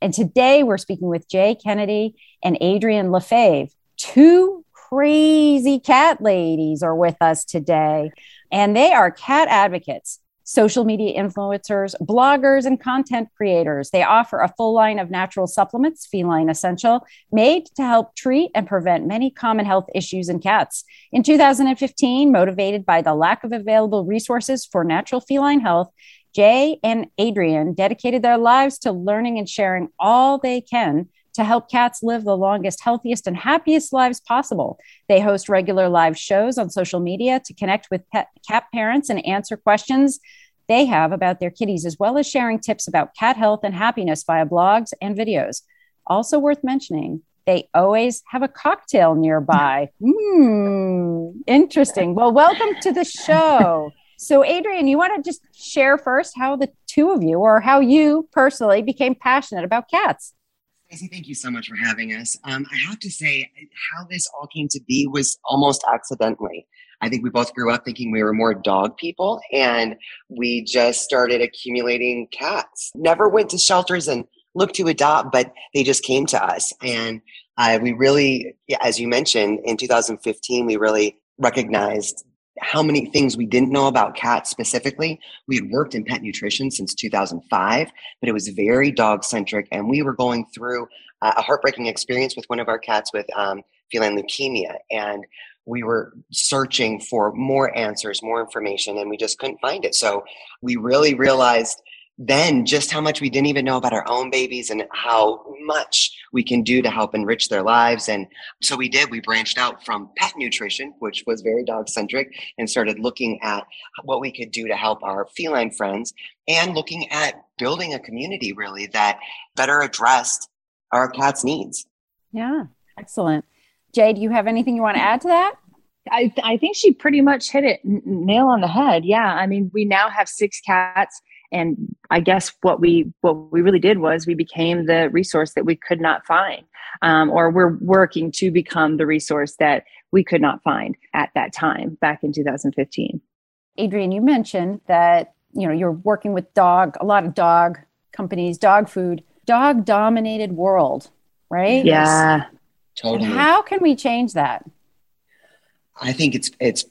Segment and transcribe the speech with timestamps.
[0.00, 6.94] And today we're speaking with Jae Kennedy and Adrienne Lefebvre, two crazy cat ladies are
[6.94, 8.10] with us today.
[8.50, 13.90] And they are cat advocates, social media influencers, bloggers, and content creators.
[13.90, 18.66] They offer a full line of natural supplements, Feline Essential, made to help treat and
[18.66, 20.84] prevent many common health issues in cats.
[21.12, 25.90] In 2015, motivated by the lack of available resources for natural feline health,
[26.36, 31.70] Jae and Adrienne dedicated their lives to learning and sharing all they can to help
[31.70, 34.78] cats live the longest, healthiest, and happiest lives possible.
[35.08, 39.24] They host regular live shows on social media to connect with pet, cat parents and
[39.24, 40.18] answer questions
[40.68, 44.24] they have about their kitties, as well as sharing tips about cat health and happiness
[44.24, 45.62] via blogs and videos.
[46.06, 49.90] Also worth mentioning, they always have a cocktail nearby.
[50.00, 52.14] Hmm, interesting.
[52.14, 53.92] Well, welcome to the show.
[54.20, 57.78] So, Adrienne, you want to just share first how the two of you, or how
[57.78, 60.34] you personally, became passionate about cats?
[60.88, 62.36] Stacy, thank you so much for having us.
[62.42, 63.48] Um, I have to say,
[63.92, 66.66] how this all came to be was almost accidentally.
[67.00, 69.94] I think we both grew up thinking we were more dog people, and
[70.28, 72.90] we just started accumulating cats.
[72.96, 74.24] Never went to shelters and
[74.56, 76.72] looked to adopt, but they just came to us.
[76.82, 77.20] And
[77.56, 82.24] uh, we really, as you mentioned, in 2015, we really recognized
[82.60, 85.20] how many things we didn't know about cats specifically.
[85.46, 89.68] We had worked in pet nutrition since 2005, but it was very dog centric.
[89.72, 90.86] And we were going through
[91.22, 94.76] a heartbreaking experience with one of our cats with um, feline leukemia.
[94.90, 95.24] And
[95.66, 99.94] we were searching for more answers, more information, and we just couldn't find it.
[99.94, 100.24] So
[100.62, 101.82] we really realized
[102.18, 106.10] then just how much we didn't even know about our own babies and how much
[106.32, 108.08] we can do to help enrich their lives.
[108.08, 108.26] And
[108.60, 109.10] so we did.
[109.10, 113.64] We branched out from pet nutrition, which was very dog centric, and started looking at
[114.04, 116.12] what we could do to help our feline friends
[116.48, 119.20] and looking at building a community really that
[119.54, 120.50] better addressed
[120.90, 121.86] our cats' needs.
[122.32, 122.64] Yeah,
[122.98, 123.44] excellent.
[123.96, 125.54] Jae, do you have anything you want to add to that?
[126.10, 129.04] I, I think she pretty much hit it nail on the head.
[129.04, 129.34] Yeah.
[129.34, 131.20] I mean, we now have six cats
[131.52, 135.64] and i guess what we what we really did was we became the resource that
[135.64, 136.64] we could not find
[137.02, 141.52] um, or we're working to become the resource that we could not find at that
[141.52, 143.20] time back in 2015
[143.80, 147.78] Adrienne, you mentioned that you know you're working with dog a lot of dog
[148.12, 151.10] companies dog food dog dominated world
[151.50, 151.84] right?
[151.84, 152.46] Yeah.
[152.96, 153.24] Totally.
[153.24, 154.64] And how can we change that?
[156.00, 156.84] I think it's it's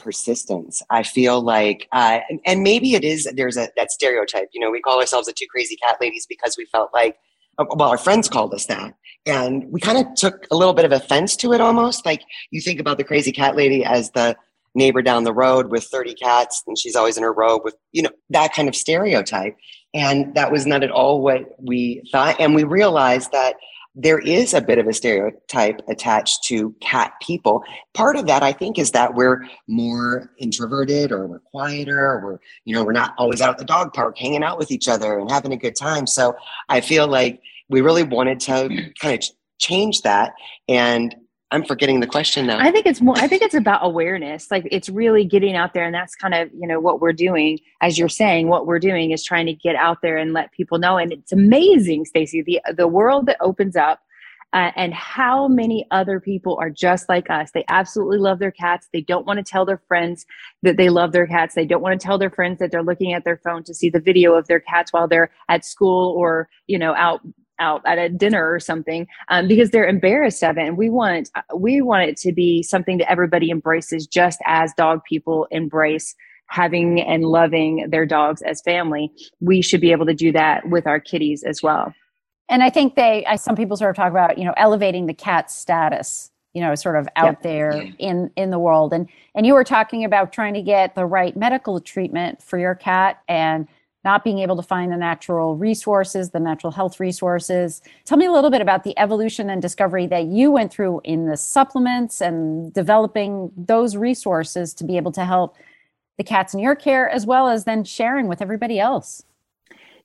[0.00, 0.82] persistence.
[0.90, 4.70] I feel like, uh, and, and, maybe it is, there's a, that stereotype, you know,
[4.70, 7.16] we call ourselves the two crazy cat ladies because we felt like,
[7.58, 8.94] uh, well, our friends called us that.
[9.26, 12.06] And we kind of took a little bit of offense to it almost.
[12.06, 14.36] Like you think about the crazy cat lady as the
[14.74, 18.02] neighbor down the road with 30 cats and she's always in her robe with, you
[18.02, 19.56] know, that kind of stereotype.
[19.92, 22.40] And that was not at all what we thought.
[22.40, 23.56] And we realized that
[23.94, 27.62] there is a bit of a stereotype attached to cat people.
[27.92, 32.38] Part of that, I think, is that we're more introverted or we're quieter or we're,
[32.64, 35.18] you know, we're not always out at the dog park hanging out with each other
[35.18, 36.06] and having a good time.
[36.06, 36.36] So
[36.68, 39.28] I feel like we really wanted to kind of
[39.58, 40.34] change that.
[40.68, 41.14] And
[41.52, 42.58] I'm forgetting the question now.
[42.60, 44.50] I think it's more I think it's about awareness.
[44.50, 47.58] Like it's really getting out there and that's kind of, you know, what we're doing
[47.80, 50.78] as you're saying, what we're doing is trying to get out there and let people
[50.78, 54.00] know and it's amazing, Stacy, the the world that opens up
[54.52, 57.50] uh, and how many other people are just like us.
[57.52, 58.88] They absolutely love their cats.
[58.92, 60.26] They don't want to tell their friends
[60.62, 61.54] that they love their cats.
[61.54, 63.90] They don't want to tell their friends that they're looking at their phone to see
[63.90, 67.20] the video of their cats while they're at school or, you know, out
[67.60, 70.66] out at a dinner or something um, because they're embarrassed of it.
[70.66, 75.02] And we want we want it to be something that everybody embraces just as dog
[75.08, 76.14] people embrace
[76.46, 79.12] having and loving their dogs as family.
[79.40, 81.94] We should be able to do that with our kitties as well.
[82.48, 85.50] And i think they some people sort of talk about you know elevating the cat
[85.50, 87.42] status you know sort of out yep.
[87.42, 88.92] there in in the world.
[88.92, 92.74] And and you were talking about trying to get the right medical treatment for your
[92.74, 93.68] cat and
[94.04, 97.82] not being able to find the natural resources, the natural health resources.
[98.04, 101.26] Tell me a little bit about the evolution and discovery that you went through in
[101.26, 105.56] the supplements and developing those resources to be able to help
[106.16, 109.24] the cats in your care, as well as then sharing with everybody else.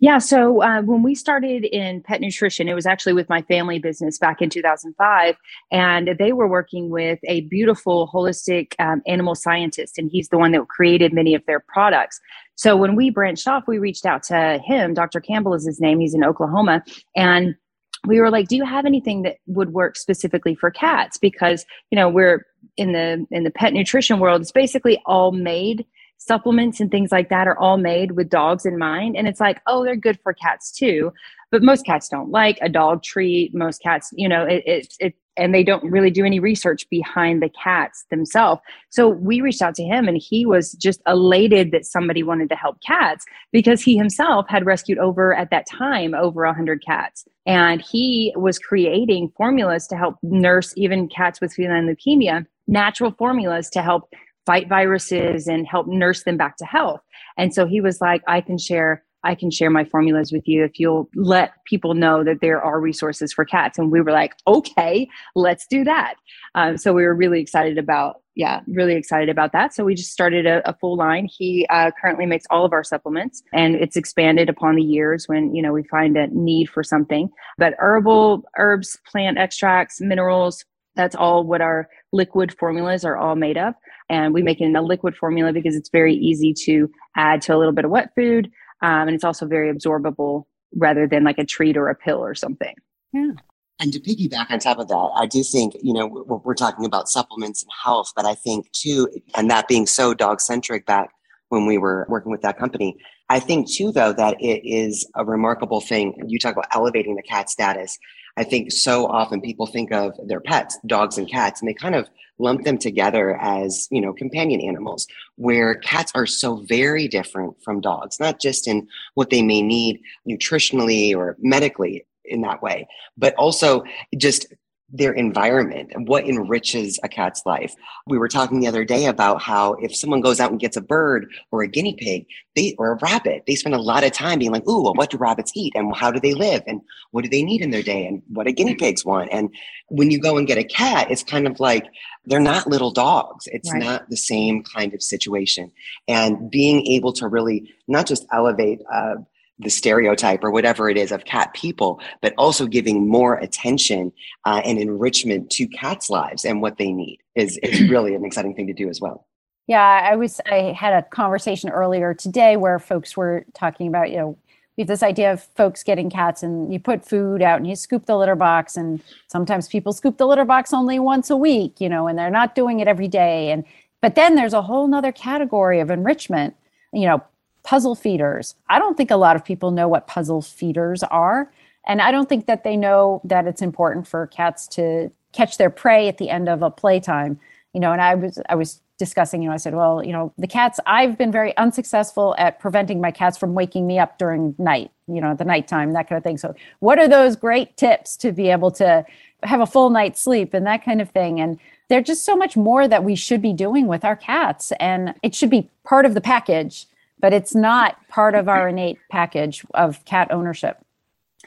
[0.06, 0.20] Yeah.
[0.20, 4.20] So uh, when we started in pet nutrition, it was actually with my family business
[4.20, 5.36] back in 2005.
[5.72, 10.52] And they were working with a beautiful holistic um, animal scientist, and he's the one
[10.52, 12.22] that created many of their products.
[12.54, 14.94] So when we branched off, we reached out to him.
[14.94, 15.20] Dr.
[15.20, 16.00] Campbell is his name.
[16.00, 16.84] He's in Oklahoma.
[17.16, 17.56] And
[18.06, 21.18] we were like, do you have anything that would work specifically for cats?
[21.18, 22.46] Because, you know, we're
[22.78, 25.84] in the in the pet nutrition world, it's basically all made
[26.26, 29.16] supplements and things like that are all made with dogs in mind.
[29.16, 31.12] And it's like, oh, they're good for cats too.
[31.52, 33.54] But most cats don't like a dog treat.
[33.54, 37.42] Most cats, you know, it, it, it and they don't really do any research behind
[37.42, 38.62] the cats themselves.
[38.90, 42.56] So we reached out to him and he was just elated that somebody wanted to
[42.56, 47.26] help cats because he himself had rescued over at that time over 100 cats.
[47.46, 53.70] And he was creating formulas to help nurse even cats with feline leukemia, natural formulas
[53.72, 54.10] to help
[54.46, 57.02] fight viruses and help nurse them back to health.
[57.38, 60.64] And so he was like, I can share I can share my formulas with you
[60.64, 63.80] if you'll let people know that there are resources for cats.
[63.80, 66.14] And we were like, okay, let's do that.
[66.54, 69.74] Um, so we were really excited about, yeah, really excited about that.
[69.74, 71.28] So we just started a, a full line.
[71.30, 75.56] He uh, currently makes all of our supplements, and it's expanded upon the years when
[75.56, 77.30] you know we find a need for something.
[77.58, 80.64] But herbal herbs, plant extracts, minerals,
[80.96, 83.74] that's all what our liquid formulas are all made of.
[84.10, 87.56] And we make it in a liquid formula because it's very easy to add to
[87.56, 88.48] a little bit of wet food.
[88.82, 90.44] Um, and it's also very absorbable
[90.76, 92.76] rather than like a treat or a pill or something.
[93.14, 93.32] Yeah.
[93.80, 96.86] And to piggyback on top of that, I do think, you know, we're, we're talking
[96.86, 101.10] about supplements and health, but I think too, and that being so dog centric back
[101.50, 102.98] when we were working with that company,
[103.30, 106.14] I think too, though, that it is a remarkable thing.
[106.28, 107.98] You talk about elevating the cat status.
[108.38, 111.96] I think so often people think of their pets, dogs and cats, and they kind
[111.96, 112.08] of
[112.38, 115.08] lump them together as, you know, companion animals,
[115.38, 120.02] where cats are so very different from dogs, not just in what they may need
[120.30, 122.88] nutritionally or medically in that way,
[123.18, 123.84] but also
[124.18, 124.48] just
[124.98, 127.74] their environment and what enriches a cat's life.
[128.08, 130.82] We were talking the other day about how if someone goes out and gets a
[130.82, 132.26] bird or a guinea pig,
[132.56, 135.10] they or a rabbit, they spend a lot of time being like, "Ooh, well, what
[135.10, 136.82] do rabbits eat and how do they live and
[137.12, 139.50] what do they need in their day and what do guinea pigs want?" And
[139.90, 141.86] when you go and get a cat, it's kind of like
[142.26, 143.48] they're not little dogs.
[143.48, 143.82] It's right.
[143.82, 145.72] not the same kind of situation.
[146.08, 149.16] And being able to really not just elevate uh,
[149.60, 154.12] the stereotype or whatever it is of cat people, but also giving more attention
[154.46, 158.54] uh, and enrichment to cats' lives and what they need is, is really an exciting
[158.54, 159.26] thing to do as well.
[159.68, 164.18] Yeah, I was I had a conversation earlier today where folks were talking about, you
[164.18, 164.38] know,
[164.78, 167.76] we have this idea of folks getting cats and you put food out and you
[167.76, 171.80] scoop the litter box and sometimes people scoop the litter box only once a week,
[171.80, 173.52] you know, and they're not doing it every day.
[173.52, 173.64] And
[174.02, 176.56] but then there's a whole nother category of enrichment,
[176.94, 177.24] you know,
[177.66, 178.56] puzzle feeders.
[178.70, 181.52] I don't think a lot of people know what puzzle feeders are.
[181.88, 185.70] And I don't think that they know that it's important for cats to catch their
[185.70, 187.40] prey at the end of a playtime.
[187.74, 190.32] You know, and I was I was discussing, you know, I said, well, you know,
[190.38, 194.56] the cats, I've been very unsuccessful at preventing my cats from waking me up during
[194.58, 196.38] night, you know, the nighttime, that kind of thing.
[196.38, 199.06] So what are those great tips to be able to
[199.44, 201.42] have a full night's sleep and that kind of thing?
[201.42, 201.60] And
[201.90, 204.72] there's just so much more that we should be doing with our cats.
[204.80, 206.88] And it should be part of the package
[207.26, 210.78] but it's not part of our innate package of cat ownership.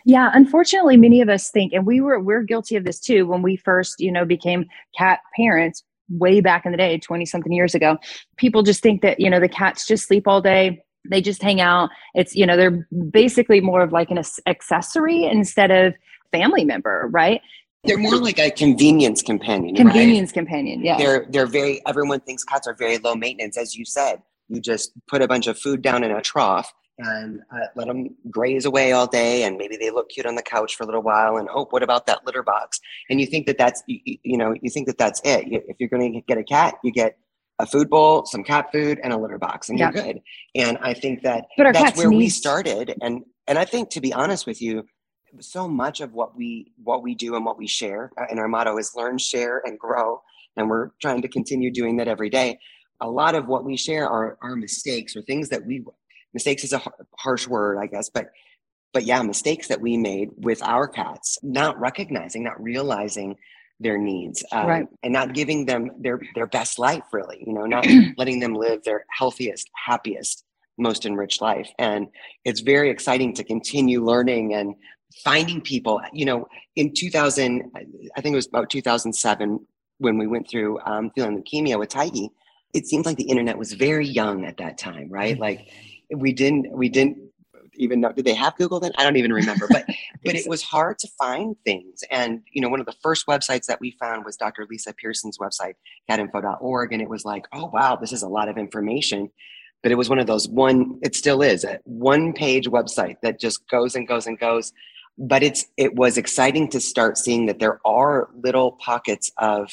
[0.05, 3.43] Yeah, unfortunately, many of us think, and we were we're guilty of this too when
[3.43, 4.67] we first, you know, became
[4.99, 7.97] cat parents way back in the day, 20 something years ago.
[8.39, 10.83] People just think that, you know, the cats just sleep all day.
[11.09, 11.91] They just hang out.
[12.13, 15.95] It's, you know, they're basically more of like an accessory instead of
[16.33, 17.41] family member, right?
[17.85, 19.77] They're more like a convenience companion.
[19.77, 20.35] Convenience right?
[20.35, 20.99] companion, yeah.
[20.99, 24.23] They're they're very everyone thinks cats are very low maintenance, as you said.
[24.49, 28.17] You just put a bunch of food down in a trough and uh, let them
[28.31, 31.03] graze away all day and maybe they look cute on the couch for a little
[31.03, 32.81] while and hope what about that litter box?
[33.09, 35.45] And you think that that's you, you know you think that that's it.
[35.47, 37.19] If you're going to get a cat you get
[37.61, 39.91] a food bowl some cat food and a litter box and yeah.
[39.93, 40.21] you're good.
[40.55, 42.95] And i think that that's where we started.
[43.01, 44.85] And and i think to be honest with you
[45.41, 48.49] so much of what we what we do and what we share uh, and our
[48.49, 50.21] motto is learn share and grow.
[50.57, 52.59] And we're trying to continue doing that every day
[53.01, 55.85] a lot of what we share are, are mistakes or things that we
[56.35, 56.83] mistakes is a
[57.19, 58.31] harsh word i guess but
[58.93, 63.37] but yeah mistakes that we made with our cats not recognizing not realizing
[63.81, 64.87] their needs um, right.
[65.03, 67.87] and not giving them their their best life really you know not
[68.17, 70.45] letting them live their healthiest happiest
[70.77, 72.09] most enriched life and
[72.45, 74.75] it's very exciting to continue learning and
[75.25, 77.71] finding people you know in 2000
[78.17, 79.59] i think it was about 2007
[79.99, 82.31] when we went through um, feline leukemia with Tiggy,
[82.75, 85.35] it seemed like the internet was very young at that time, right?
[85.35, 85.43] Mm-hmm.
[85.43, 85.69] Like
[86.15, 87.19] we didn't we didn't
[87.75, 88.93] even know did they have Google then?
[88.99, 89.67] I don't even remember.
[89.69, 89.87] But
[90.25, 92.05] but it was hard to find things.
[92.11, 94.67] And you know, one of the first websites that we found was Dr.
[94.69, 95.75] Lisa Pierson's website,
[96.11, 96.93] catinfo.org.
[96.93, 99.31] And it was like, oh wow, this is a lot of information.
[99.83, 103.39] But it was one of those one, it still is a one page website that
[103.41, 104.73] just goes and goes and goes.
[105.17, 109.71] But it's it was exciting to start seeing that there are little pockets of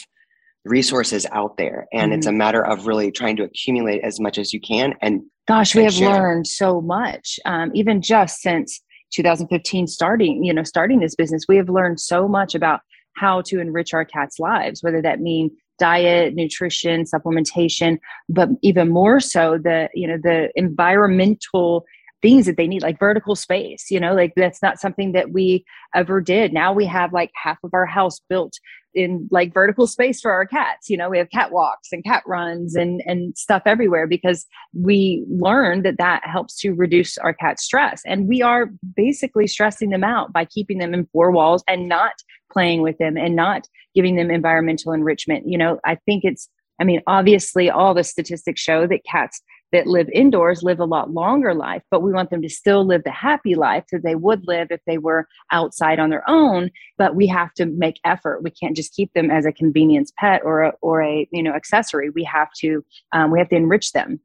[0.66, 2.18] resources out there and mm-hmm.
[2.18, 2.40] it's a mm-hmm.
[2.40, 5.94] matter of really trying to accumulate as much as you can and gosh we have
[5.94, 6.10] share.
[6.10, 8.82] learned so much um, even just since
[9.14, 12.80] 2015 starting you know starting this business we have learned so much about
[13.16, 19.20] how to enrich our cats lives whether that mean diet nutrition supplementation but even more
[19.20, 21.86] so the you know the environmental
[22.22, 25.66] things that they need like vertical space you know like that's not something that we
[25.94, 26.54] ever did.
[26.54, 28.54] Now we have like half of our house built
[28.94, 32.24] in like vertical space for our cats you know we have cat walks and cat
[32.26, 37.60] runs and and stuff everywhere because we learned that that helps to reduce our cat
[37.60, 38.02] stress.
[38.06, 42.14] And we are basically stressing them out by keeping them in four walls and not
[42.52, 45.48] playing with them and not giving them environmental enrichment.
[45.48, 49.42] You know i think it's i mean obviously all the statistics show that cats
[49.76, 53.04] that live indoors live a lot longer life, but we want them to still live
[53.04, 56.72] the happy life that they would live if they were outside on their own.
[56.98, 58.42] But we have to make effort.
[58.42, 61.52] We can't just keep them as a convenience pet or a, or a you know
[61.52, 62.10] accessory.
[62.10, 64.22] We have to um, we have to enrich them.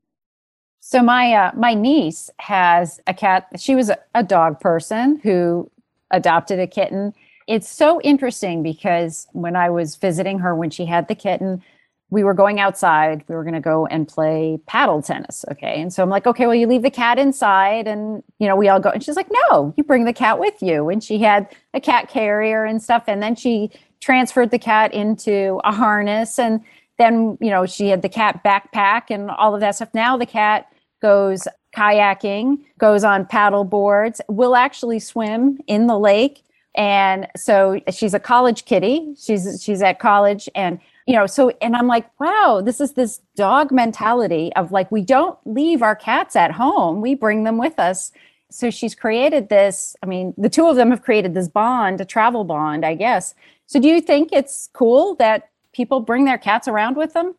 [0.79, 3.49] So my uh, my niece has a cat.
[3.59, 5.69] She was a, a dog person who
[6.13, 7.13] adopted a kitten.
[7.49, 11.65] It's so interesting because when I was visiting her when she had the kitten,
[12.11, 13.25] we were going outside.
[13.29, 15.45] We were going to go and play paddle tennis.
[15.51, 15.81] Okay.
[15.81, 18.69] And so I'm like, okay, well, you leave the cat inside and, you know, we
[18.69, 18.91] all go.
[18.91, 20.89] And she's like, no, you bring the cat with you.
[20.89, 23.05] And she had a cat carrier and stuff.
[23.07, 26.39] And then she transferred the cat into a harness.
[26.39, 26.61] And
[26.99, 29.91] then, you know, she had the cat backpack and all of that stuff.
[29.95, 30.67] Now the cat
[31.01, 36.43] goes kayaking, goes on paddle boards, will actually swim in the lake.
[36.75, 39.15] And so she's a college kitty.
[39.19, 43.21] She's she's at college and you know so and i'm like wow this is this
[43.37, 47.01] dog mentality of like we don't leave our cats at home.
[47.01, 48.13] We bring them with us.
[48.51, 52.05] So she's created this i mean the two of them have created this bond a
[52.05, 53.35] travel bond i guess.
[53.67, 57.35] So do you think it's cool that people bring their cats around with them?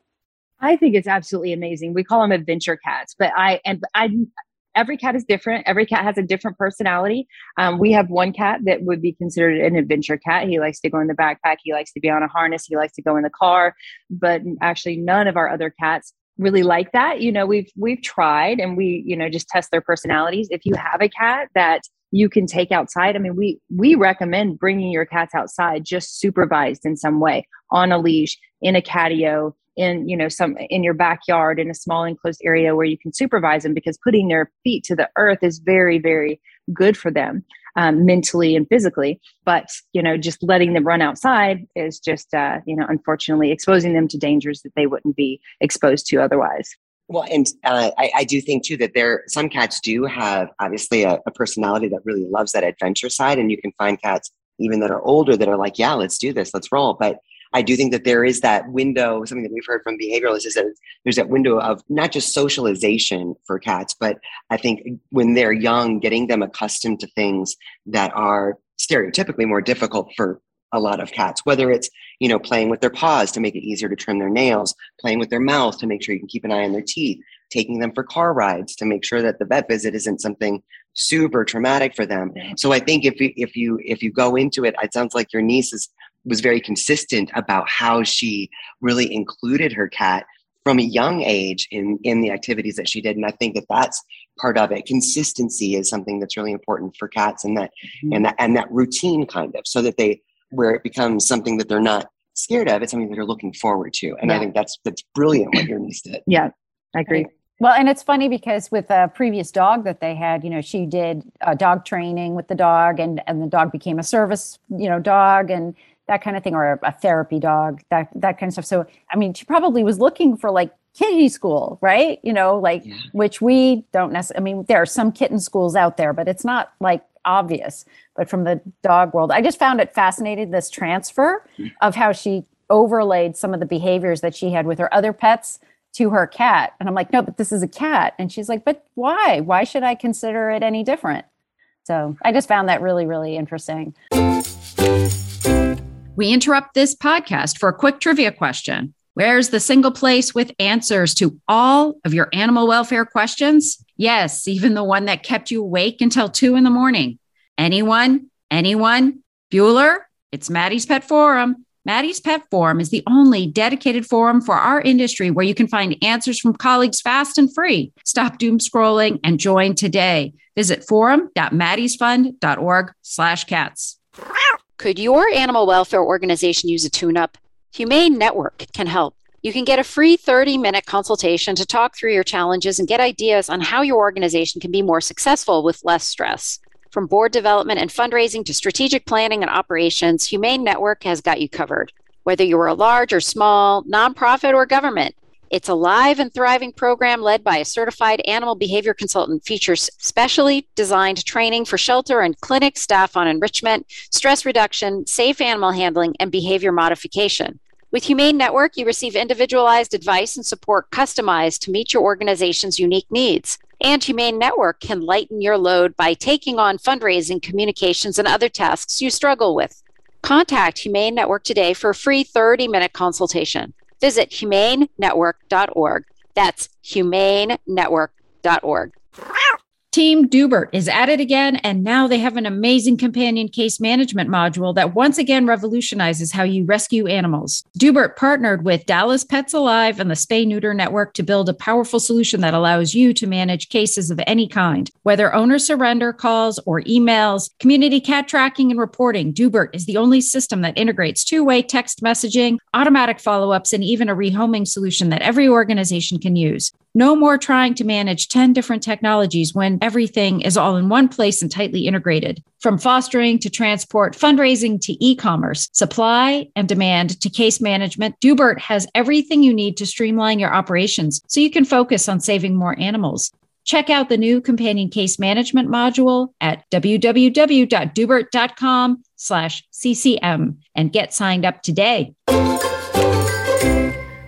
[0.62, 1.94] I think it's absolutely amazing.
[1.94, 4.10] We call them adventure cats, but I and I
[4.76, 5.64] every cat is different.
[5.68, 7.28] Every cat has a different personality.
[7.58, 10.48] Um, we have one cat that would be considered an adventure cat.
[10.48, 11.58] He likes to go in the backpack.
[11.64, 12.66] He likes to be on a harness.
[12.66, 13.76] He likes to go in the car.
[14.10, 17.22] But actually, none of our other cats really like that.
[17.22, 20.48] You know, we've we've tried and we you know just test their personalities.
[20.52, 24.60] If you have a cat that you can take outside, I mean, we we recommend
[24.60, 29.54] bringing your cats outside, just supervised in some way, on a leash, in a catio,
[29.76, 33.14] in you know some in your backyard in a small enclosed area where you can
[33.14, 36.40] supervise them because putting their feet to the earth is very very
[36.74, 37.44] good for them
[37.78, 42.60] um, mentally and physically but you know just letting them run outside is just uh,
[42.66, 46.76] you know unfortunately exposing them to dangers that they wouldn't be exposed to otherwise
[47.08, 51.04] well, and uh, I, I, do think too that there some cats do have obviously
[51.04, 54.80] a, a, personality that really loves that adventure side, and you can find cats even
[54.80, 56.96] that are older that are like, yeah, let's do this, let's roll.
[56.98, 57.20] But
[57.54, 60.54] I do think that there is that window, something that we've heard from behavioralists is
[60.54, 65.52] that there's that window of not just socialization for cats, but I think when they're
[65.52, 67.56] young, getting them accustomed to things
[67.88, 70.42] that are stereotypically more difficult for
[70.74, 71.90] a lot of cats, whether it's,
[72.20, 75.20] you know, playing with their paws to make it easier to trim their nails, playing
[75.20, 77.20] with their mouth to make sure you can keep an eye on their teeth,
[77.52, 81.44] taking them for car rides to make sure that the vet visit isn't something super
[81.44, 82.34] traumatic for them.
[82.56, 85.34] So I think if you, if you, if you go into it, it sounds like
[85.34, 85.90] your niece is
[86.26, 88.50] was very consistent about how she
[88.82, 90.26] really included her cat
[90.64, 93.16] from a young age in in the activities that she did.
[93.16, 94.02] And i think that that's
[94.40, 94.86] part of it.
[94.86, 97.72] Consistency is something that's really important for cats and that
[98.04, 98.14] mm-hmm.
[98.14, 101.70] and that and that routine kind of so that they where it becomes something that
[101.70, 104.16] they're not scared of it's something that they're looking forward to.
[104.22, 104.38] And yeah.
[104.38, 106.22] i think that's that's brilliant what your niece did.
[106.28, 106.50] Yeah
[106.96, 107.26] i agree.
[107.62, 110.88] Well, and it's funny because with a previous dog that they had, you know, she
[110.88, 114.90] did uh, dog training with the dog, and and the dog became a service, you
[114.90, 115.76] know, dog, and
[116.12, 118.66] that kind of thing, or a therapy dog, that that kind of stuff.
[118.66, 122.20] So, I mean, she probably was looking for like kitty school, right?
[122.22, 122.98] You know, like yeah.
[123.14, 124.42] which we don't necessarily.
[124.42, 127.86] I mean, there are some kitten schools out there, but it's not like obvious.
[128.16, 131.72] But from the dog world, I just found it fascinating this transfer mm.
[131.82, 135.60] of how she overlaid some of the behaviors that she had with her other pets
[135.94, 136.74] to her cat.
[136.80, 138.14] And I'm like, no, but this is a cat.
[138.18, 139.42] And she's like, but why?
[139.42, 141.26] Why should I consider it any different?
[141.84, 143.94] So I just found that really, really interesting.
[146.16, 148.94] We interrupt this podcast for a quick trivia question.
[149.14, 153.84] Where's the single place with answers to all of your animal welfare questions?
[153.96, 157.18] Yes, even the one that kept you awake until two in the morning.
[157.58, 158.30] Anyone?
[158.50, 159.20] Anyone?
[159.52, 160.00] Bueller?
[160.32, 161.66] It's Maddie's Pet Forum.
[161.86, 165.98] Maddie's Pet Forum is the only dedicated forum for our industry where you can find
[166.04, 167.92] answers from colleagues fast and free.
[168.06, 170.34] Stop doom scrolling and join today.
[170.56, 173.98] Visit forum.maddiesfund.org slash cats.
[174.82, 177.38] Could your animal welfare organization use a tune-up?
[177.72, 179.16] Humane Network can help.
[179.44, 183.00] You can get a free 30 minute consultation to talk through your challenges and get
[183.00, 186.58] ideas on how your organization can be more successful with less stress.
[186.90, 191.48] From board development and fundraising to strategic planning and operations, Humane Network has got you
[191.48, 191.94] covered.
[192.24, 195.14] Whether you are a large or small, nonprofit or government,
[195.52, 200.66] it's a live and thriving program led by a certified animal behavior consultant, features specially
[200.76, 206.32] designed training for shelter and clinic staff on enrichment, stress reduction, safe animal handling, and
[206.32, 207.60] behavior modification.
[207.92, 213.12] With Humane Network, you receive individualized advice and support customized to meet your organization's unique
[213.12, 213.60] needs.
[213.82, 219.02] And Humane Network can lighten your load by taking on fundraising, communications, and other tasks
[219.02, 219.84] you struggle with.
[220.22, 223.74] Contact Humane Network today for a free 30 minute consultation.
[224.02, 226.04] Visit humanenetwork.org.
[226.34, 228.94] That's humanenetwork.org.
[229.92, 234.30] Team Doobert is at it again, and now they have an amazing companion case management
[234.30, 237.66] module that once again revolutionizes how you rescue animals.
[237.78, 242.00] Doobert partnered with Dallas Pets Alive and the Spay Neuter Network to build a powerful
[242.00, 246.82] solution that allows you to manage cases of any kind, whether owner surrender calls or
[246.84, 249.34] emails, community cat tracking and reporting.
[249.34, 253.84] Doobert is the only system that integrates two way text messaging, automatic follow ups, and
[253.84, 256.72] even a rehoming solution that every organization can use.
[256.94, 261.42] No more trying to manage 10 different technologies when everything is all in one place
[261.42, 262.44] and tightly integrated.
[262.60, 268.60] From fostering to transport, fundraising to e commerce, supply and demand to case management, Doobert
[268.60, 272.78] has everything you need to streamline your operations so you can focus on saving more
[272.78, 273.32] animals.
[273.64, 281.46] Check out the new companion case management module at www.doobert.com slash CCM and get signed
[281.46, 282.14] up today.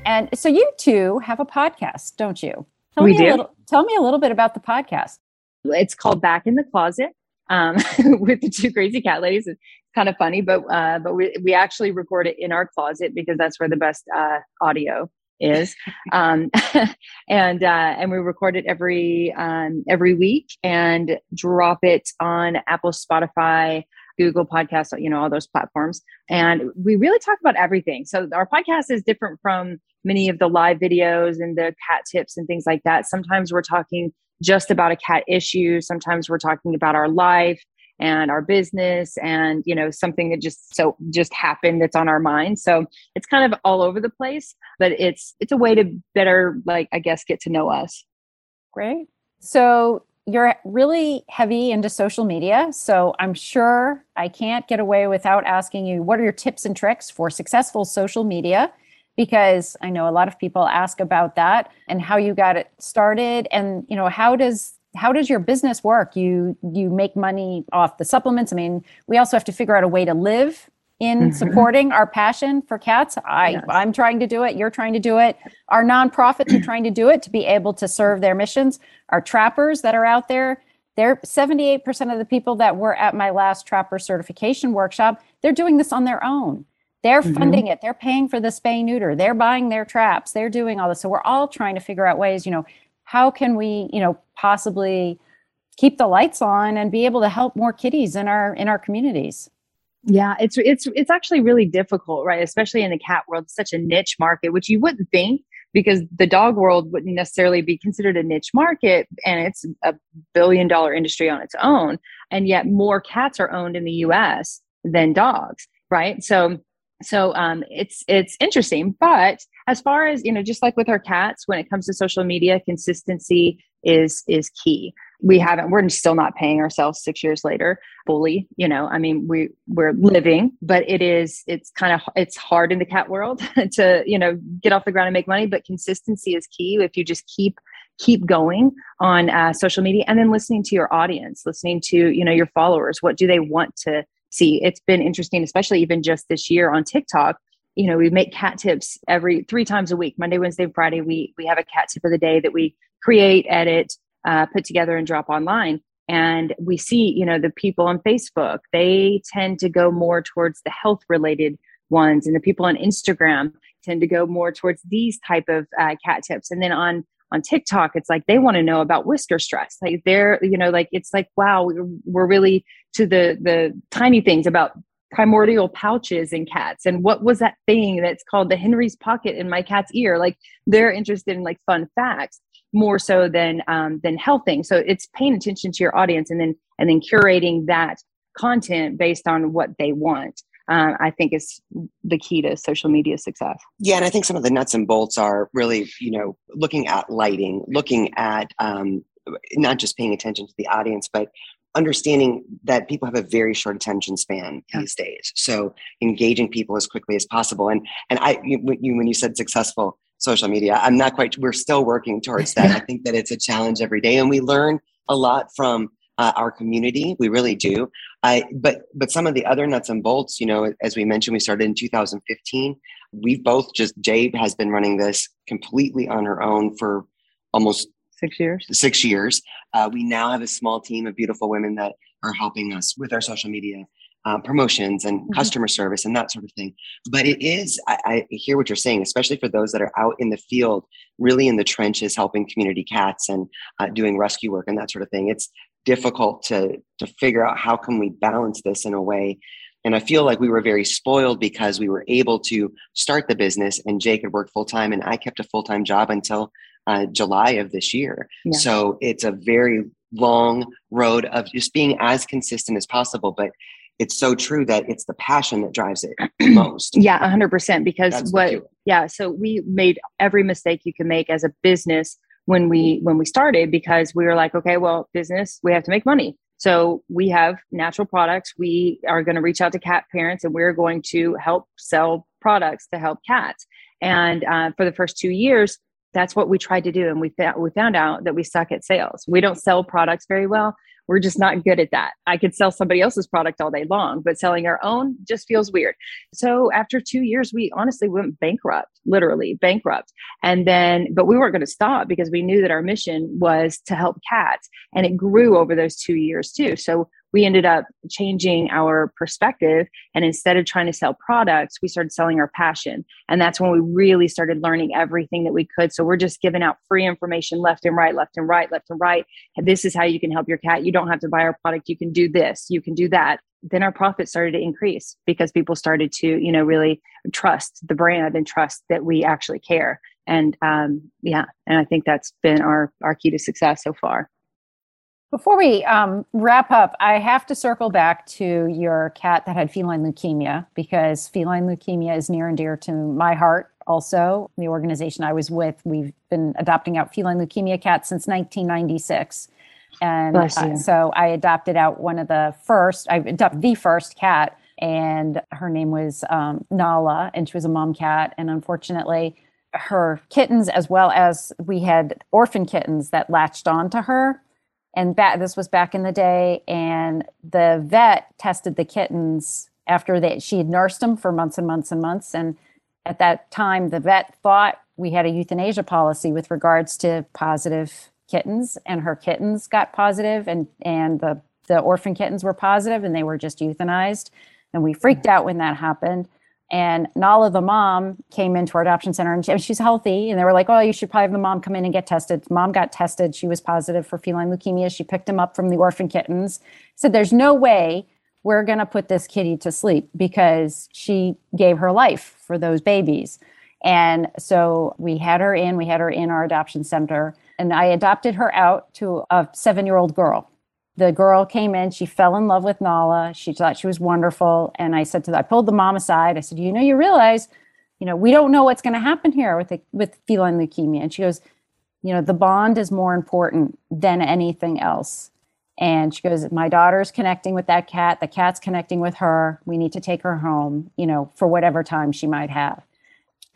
[0.05, 2.65] And so you two have a podcast, don't you?
[2.95, 3.23] Tell we me do.
[3.23, 5.17] A little, tell me a little bit about the podcast.
[5.65, 7.11] It's called Back in the Closet
[7.49, 7.77] um,
[8.19, 9.47] with the two crazy cat ladies.
[9.47, 9.59] It's
[9.95, 13.37] kind of funny, but uh, but we we actually record it in our closet because
[13.37, 15.75] that's where the best uh, audio is.
[16.11, 16.49] um,
[17.29, 22.91] and uh, and we record it every um, every week and drop it on Apple,
[22.91, 23.83] Spotify,
[24.17, 26.01] Google Podcasts, you know, all those platforms.
[26.29, 28.05] And we really talk about everything.
[28.05, 32.37] So our podcast is different from many of the live videos and the cat tips
[32.37, 33.05] and things like that.
[33.07, 35.81] Sometimes we're talking just about a cat issue.
[35.81, 37.61] Sometimes we're talking about our life
[37.99, 42.19] and our business and you know something that just so just happened that's on our
[42.19, 45.85] mind so it's kind of all over the place but it's it's a way to
[46.15, 48.03] better like i guess get to know us
[48.73, 49.07] Great.
[49.39, 52.69] So you're really heavy into social media.
[52.71, 56.75] So I'm sure I can't get away without asking you what are your tips and
[56.75, 58.71] tricks for successful social media?
[59.17, 62.71] Because I know a lot of people ask about that and how you got it
[62.79, 66.15] started and you know how does how does your business work?
[66.15, 68.53] You you make money off the supplements.
[68.53, 70.69] I mean, we also have to figure out a way to live
[71.03, 71.33] in Mhm.
[71.33, 73.17] supporting our passion for cats.
[73.25, 73.63] I Yes.
[73.69, 75.37] I'm trying to do it, you're trying to do it.
[75.69, 78.79] Our nonprofits are trying to do it to be able to serve their missions.
[79.09, 80.61] Our trappers that are out there,
[80.95, 85.77] they're 78% of the people that were at my last trapper certification workshop, they're doing
[85.77, 86.65] this on their own.
[87.01, 87.37] They're Mhm.
[87.37, 87.81] funding it.
[87.81, 89.13] They're paying for the spay neuter.
[89.15, 90.31] They're buying their traps.
[90.31, 91.01] They're doing all this.
[91.01, 92.65] So we're all trying to figure out ways, you know,
[93.03, 95.19] how can we, you know, possibly
[95.75, 98.77] keep the lights on and be able to help more kitties in our in our
[98.77, 99.49] communities.
[100.05, 102.43] Yeah, it's it's it's actually really difficult, right?
[102.43, 105.41] Especially in the cat world, such a niche market, which you wouldn't think
[105.73, 109.95] because the dog world wouldn't necessarily be considered a niche market and it's a
[110.33, 111.97] billion dollar industry on its own.
[112.31, 116.21] And yet more cats are owned in the US than dogs, right?
[116.23, 116.59] So
[117.01, 120.99] so um, it's it's interesting, but as far as you know, just like with our
[120.99, 124.93] cats, when it comes to social media, consistency is is key.
[125.21, 128.47] We haven't, we're still not paying ourselves six years later fully.
[128.57, 132.71] You know, I mean, we we're living, but it is it's kind of it's hard
[132.71, 133.41] in the cat world
[133.73, 135.47] to you know get off the ground and make money.
[135.47, 136.77] But consistency is key.
[136.81, 137.57] If you just keep
[137.99, 142.25] keep going on uh, social media and then listening to your audience, listening to you
[142.25, 144.61] know your followers, what do they want to see?
[144.63, 147.37] It's been interesting, especially even just this year on TikTok
[147.75, 151.33] you know we make cat tips every three times a week monday wednesday friday we
[151.37, 153.93] we have a cat tip of the day that we create edit
[154.25, 158.59] uh, put together and drop online and we see you know the people on facebook
[158.71, 161.57] they tend to go more towards the health related
[161.89, 163.51] ones and the people on instagram
[163.83, 166.49] tend to go more towards these type of uh, cat tips.
[166.51, 169.77] And then on on TikTok, it's like they want to know about whisker stress.
[169.81, 171.67] Like they're, you know, like it's like, wow,
[172.05, 172.63] we're, really
[172.93, 174.73] to the the tiny things about
[175.11, 179.47] primordial pouches in cats and what was that thing that's called the henry's pocket in
[179.47, 180.35] my cat's ear like
[180.65, 182.41] they're interested in like fun facts
[182.73, 186.39] more so than um, than health things so it's paying attention to your audience and
[186.39, 187.97] then and then curating that
[188.37, 191.61] content based on what they want uh, I think is
[192.03, 193.59] the key to social media success.
[193.79, 196.87] Yeah, and I think some of the nuts and bolts are really, you know, looking
[196.87, 199.03] at lighting, looking at um,
[199.55, 201.29] not just paying attention to the audience, but
[201.75, 204.81] understanding that people have a very short attention span yeah.
[204.81, 205.31] these days.
[205.35, 207.69] So engaging people as quickly as possible.
[207.69, 211.37] And and I you, when you said successful social media, I'm not quite.
[211.37, 212.71] We're still working towards that.
[212.75, 216.31] I think that it's a challenge every day, and we learn a lot from uh,
[216.35, 217.15] our community.
[217.19, 217.89] We really do.
[218.23, 221.33] I but but some of the other nuts and bolts, you know, as we mentioned,
[221.33, 222.75] we started in 2015.
[223.11, 227.05] We've both just Jade has been running this completely on her own for
[227.53, 228.65] almost six years.
[228.71, 229.41] Six years.
[229.73, 233.11] Uh, we now have a small team of beautiful women that are helping us with
[233.11, 233.83] our social media
[234.25, 235.33] uh, promotions and mm-hmm.
[235.33, 236.73] customer service and that sort of thing.
[237.09, 240.15] But it is, I, I, hear what you're saying, especially for those that are out
[240.19, 240.85] in the field,
[241.19, 243.47] really in the trenches, helping community cats and
[243.79, 245.29] uh, doing rescue work and that sort of thing.
[245.29, 245.49] It's
[245.85, 249.39] difficult to to figure out how can we balance this in a way.
[249.85, 253.35] And I feel like we were very spoiled because we were able to start the
[253.35, 256.51] business, and Jake had worked full time, and I kept a full time job until
[256.87, 258.29] uh, July of this year.
[258.45, 258.57] Yeah.
[258.57, 259.83] So it's a very
[260.13, 263.31] long road of just being as consistent as possible.
[263.31, 263.51] But
[263.99, 266.15] it's so true that it's the passion that drives it
[266.53, 266.97] most.
[266.97, 267.83] yeah, 100%.
[267.83, 272.17] Because That's what, yeah, so we made every mistake you can make as a business
[272.45, 275.91] when we when we started because we were like okay well business we have to
[275.91, 280.05] make money so we have natural products we are going to reach out to cat
[280.11, 283.65] parents and we're going to help sell products to help cats
[284.01, 285.77] and uh, for the first two years
[286.13, 288.71] that's what we tried to do and we, found we found out that we suck
[288.71, 289.25] at sales.
[289.27, 290.75] We don't sell products very well.
[291.07, 292.13] We're just not good at that.
[292.27, 295.71] I could sell somebody else's product all day long but selling our own just feels
[295.71, 295.95] weird.
[296.33, 300.13] So after two years we honestly went bankrupt literally bankrupt.
[300.43, 303.79] And then but we weren't going to stop because we knew that our mission was
[303.87, 306.75] to help cats and it grew over those two years too.
[306.75, 309.87] So we ended up changing our perspective.
[310.13, 313.03] And instead of trying to sell products, we started selling our passion.
[313.27, 315.91] And that's when we really started learning everything that we could.
[315.91, 318.99] So we're just giving out free information left and right, left and right, left and
[318.99, 319.25] right.
[319.57, 320.85] This is how you can help your cat.
[320.85, 321.89] You don't have to buy our product.
[321.89, 323.39] You can do this, you can do that.
[323.63, 327.95] Then our profits started to increase because people started to, you know, really trust the
[327.95, 330.01] brand and trust that we actually care.
[330.27, 334.29] And um, yeah, and I think that's been our our key to success so far.
[335.33, 339.71] Before we um, wrap up, I have to circle back to your cat that had
[339.71, 343.71] feline leukemia because feline leukemia is near and dear to my heart.
[343.87, 349.47] Also, the organization I was with, we've been adopting out feline leukemia cats since 1996.
[350.03, 354.55] And uh, so I adopted out one of the first, I adopted the first cat,
[354.77, 358.35] and her name was um, Nala, and she was a mom cat.
[358.37, 359.35] And unfortunately,
[359.73, 364.39] her kittens, as well as we had orphan kittens that latched onto her
[364.93, 370.19] and back, this was back in the day and the vet tested the kittens after
[370.19, 372.35] that she had nursed them for months and months and months.
[372.35, 372.57] And
[373.05, 378.11] at that time the vet thought we had a euthanasia policy with regards to positive
[378.29, 383.15] kittens and her kittens got positive and and the the orphan kittens were positive and
[383.15, 384.29] they were just euthanized.
[384.73, 386.27] And we freaked out when that happened
[386.71, 390.29] and Nala, the mom, came into our adoption center and, she's healthy.
[390.29, 392.07] And they were like, oh, you should probably have the mom come in and get
[392.07, 392.49] tested.
[392.49, 393.35] Mom got tested.
[393.35, 394.93] She was positive for feline leukemia.
[394.93, 396.59] She picked him up from the orphan kittens.
[396.95, 398.07] Said, there's no way
[398.43, 402.81] we're going to put this kitty to sleep because she gave her life for those
[402.81, 403.39] babies.
[403.83, 407.35] And so we had her in, we had her in our adoption center.
[407.59, 410.49] And I adopted her out to a seven year old girl
[410.95, 413.33] the girl came in she fell in love with nala.
[413.33, 414.73] She thought she was wonderful.
[414.75, 416.37] And i said to the, i pulled the mom aside.
[416.37, 417.47] I said you know you realize
[417.99, 421.01] you know we don't know what's going to happen here with the, with feline leukemia.
[421.01, 421.41] And she goes
[422.01, 425.31] you know the bond is more important than anything else.
[425.79, 428.19] And she goes my daughter's connecting with that cat.
[428.19, 429.59] The cat's connecting with her.
[429.65, 432.83] We need to take her home you know for whatever time she might have.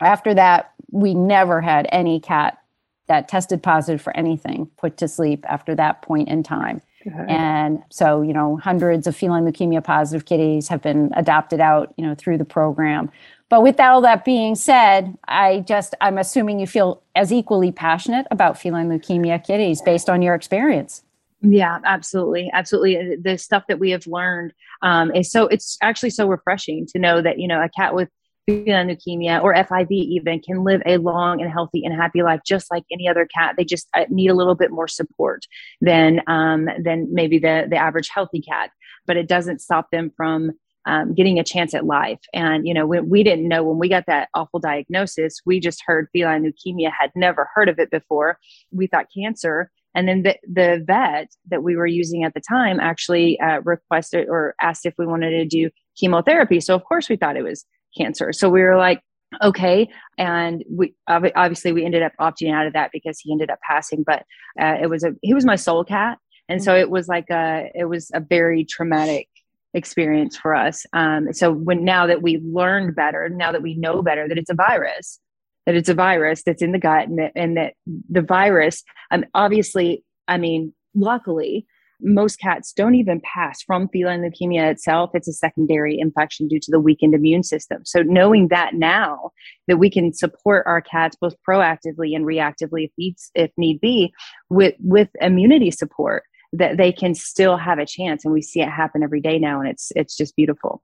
[0.00, 2.58] After that we never had any cat
[3.06, 6.82] that tested positive for anything put to sleep after that point in time
[7.28, 12.06] and so, you know, hundreds of feline leukemia positive kitties have been adopted out, you
[12.06, 13.10] know, through the program.
[13.48, 18.26] But with all that being said, I just, I'm assuming you feel as equally passionate
[18.30, 21.02] about feline leukemia kitties based on your experience.
[21.40, 22.50] Yeah, absolutely.
[22.52, 23.16] Absolutely.
[23.16, 27.22] The stuff that we have learned um, is so, it's actually so refreshing to know
[27.22, 28.08] that, you know, a cat with
[28.48, 32.70] feline leukemia or FIV even can live a long and healthy and happy life just
[32.70, 33.54] like any other cat.
[33.56, 35.44] They just uh, need a little bit more support
[35.80, 38.70] than um, than maybe the the average healthy cat,
[39.06, 40.52] but it doesn't stop them from
[40.86, 42.20] um, getting a chance at life.
[42.32, 45.40] And you know, we, we didn't know when we got that awful diagnosis.
[45.44, 48.38] We just heard feline leukemia, had never heard of it before.
[48.72, 49.70] We thought cancer.
[49.94, 54.28] And then the, the vet that we were using at the time actually uh, requested
[54.28, 56.60] or asked if we wanted to do chemotherapy.
[56.60, 57.64] So of course we thought it was
[57.96, 58.32] cancer.
[58.32, 59.00] So we were like,
[59.42, 59.88] okay.
[60.16, 64.04] And we obviously we ended up opting out of that because he ended up passing.
[64.06, 64.24] But
[64.60, 66.80] uh, it was a he was my soul cat, and so mm-hmm.
[66.80, 69.28] it was like a it was a very traumatic
[69.74, 70.86] experience for us.
[70.92, 74.50] Um, so when now that we've learned better, now that we know better that it's
[74.50, 75.20] a virus,
[75.66, 77.74] that it's a virus that's in the gut, and that and that
[78.08, 81.66] the virus, um, obviously, I mean, luckily
[82.00, 85.10] most cats don't even pass from feline leukemia itself.
[85.14, 87.82] It's a secondary infection due to the weakened immune system.
[87.84, 89.30] So knowing that now
[89.66, 94.12] that we can support our cats both proactively and reactively if needs, if need be
[94.48, 98.24] with, with immunity support, that they can still have a chance.
[98.24, 99.60] And we see it happen every day now.
[99.60, 100.82] And it's, it's just beautiful.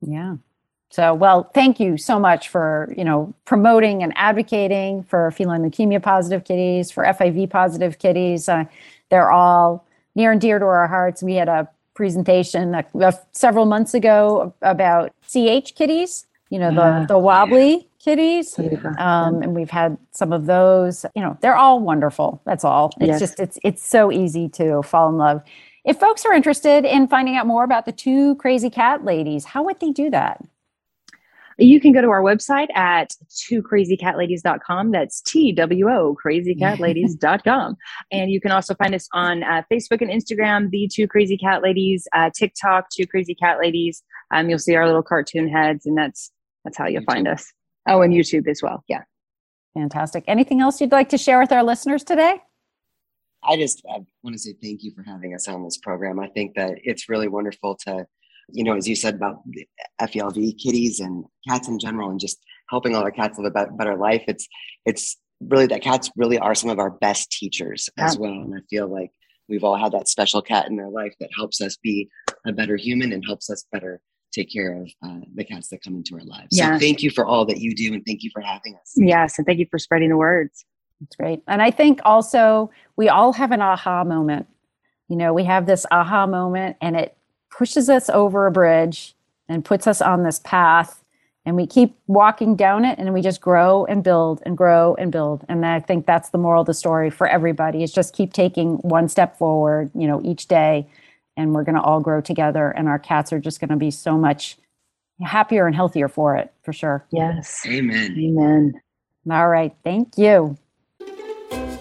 [0.00, 0.36] Yeah.
[0.92, 6.02] So, well, thank you so much for, you know, promoting and advocating for feline leukemia
[6.02, 8.48] positive kitties, for FIV positive kitties.
[8.48, 8.64] Uh,
[9.08, 11.22] they're all near and dear to our hearts.
[11.22, 17.18] We had a presentation uh, several months ago about CH kitties, you know, the, the
[17.18, 17.82] wobbly yeah.
[17.98, 18.58] kitties.
[18.98, 22.40] Um, and we've had some of those, you know, they're all wonderful.
[22.46, 22.90] That's all.
[23.00, 23.20] It's yes.
[23.20, 25.42] just, it's, it's so easy to fall in love.
[25.84, 29.62] If folks are interested in finding out more about the two crazy cat ladies, how
[29.64, 30.42] would they do that?
[31.60, 34.90] You can go to our website at twocrazycatladies.com.
[34.90, 37.76] That's T W O crazycatladies.com.
[38.12, 41.62] and you can also find us on uh, Facebook and Instagram, the Two Crazy Cat
[41.62, 44.02] Ladies, uh, TikTok, Two Crazy Cat Ladies.
[44.32, 46.32] Um, you'll see our little cartoon heads, and that's
[46.64, 47.06] that's how you'll YouTube.
[47.06, 47.52] find us.
[47.88, 48.84] Oh, and YouTube as well.
[48.88, 49.02] Yeah.
[49.74, 50.24] Fantastic.
[50.26, 52.40] Anything else you'd like to share with our listeners today?
[53.42, 56.20] I just I want to say thank you for having us on this program.
[56.20, 58.06] I think that it's really wonderful to
[58.52, 59.42] you know, as you said about
[60.00, 63.96] FELV kitties and cats in general, and just helping all our cats live a better
[63.96, 64.22] life.
[64.28, 64.48] It's
[64.86, 68.32] it's really that cats really are some of our best teachers as well.
[68.32, 69.10] And I feel like
[69.48, 72.08] we've all had that special cat in our life that helps us be
[72.46, 74.00] a better human and helps us better
[74.32, 76.48] take care of uh, the cats that come into our lives.
[76.52, 76.74] Yeah.
[76.74, 78.92] So thank you for all that you do and thank you for having us.
[78.96, 80.64] Yes, and thank you for spreading the words.
[81.00, 81.42] That's great.
[81.48, 84.46] And I think also we all have an aha moment.
[85.08, 87.16] You know, we have this aha moment and it
[87.60, 89.14] pushes us over a bridge
[89.46, 91.04] and puts us on this path.
[91.44, 95.12] And we keep walking down it and we just grow and build and grow and
[95.12, 95.44] build.
[95.46, 98.76] And i think that's the moral of the story for everybody is just keep taking
[98.76, 100.88] one step forward you know each day
[101.36, 103.90] and we're going to all grow together and our cats are just going to be
[103.90, 104.56] so much
[105.20, 107.04] happier and healthier for it for sure.
[107.12, 107.66] Yes.
[107.66, 108.16] Amen.
[108.18, 108.80] Amen.
[109.30, 109.74] All right.
[109.84, 110.56] Thank you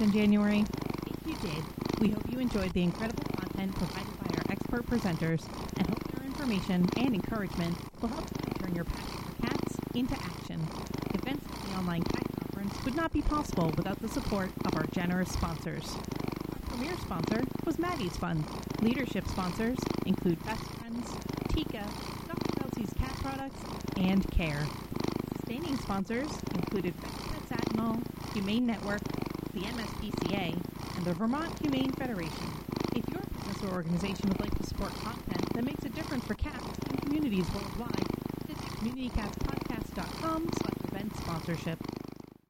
[0.00, 0.64] in January?
[1.06, 1.64] If you did,
[2.00, 5.44] we hope you enjoyed the incredible content provided by our expert presenters
[5.76, 10.14] and hope your information and encouragement will help you turn your passion for cats into
[10.14, 10.60] action.
[11.14, 14.86] Events at the online cat conference would not be possible without the support of our
[14.92, 15.94] generous sponsors.
[15.94, 18.44] Our premier sponsor was Maddie's Fund.
[18.80, 21.10] Leadership sponsors include Best Friends,
[21.48, 21.84] Tika,
[22.28, 22.62] Dr.
[22.62, 23.60] Elsey's Cat Products,
[23.96, 24.64] and Care.
[25.36, 28.00] Sustaining sponsors included Pets Atinol,
[28.32, 29.02] Humane Network,
[29.54, 30.56] the MSPCA,
[30.96, 32.46] and the Vermont Humane Federation.
[32.94, 36.34] If your business or organization would like to support content that makes a difference for
[36.34, 38.06] cats and communities worldwide,
[38.46, 42.01] visit communitycatspodcast.com slash event sponsorship.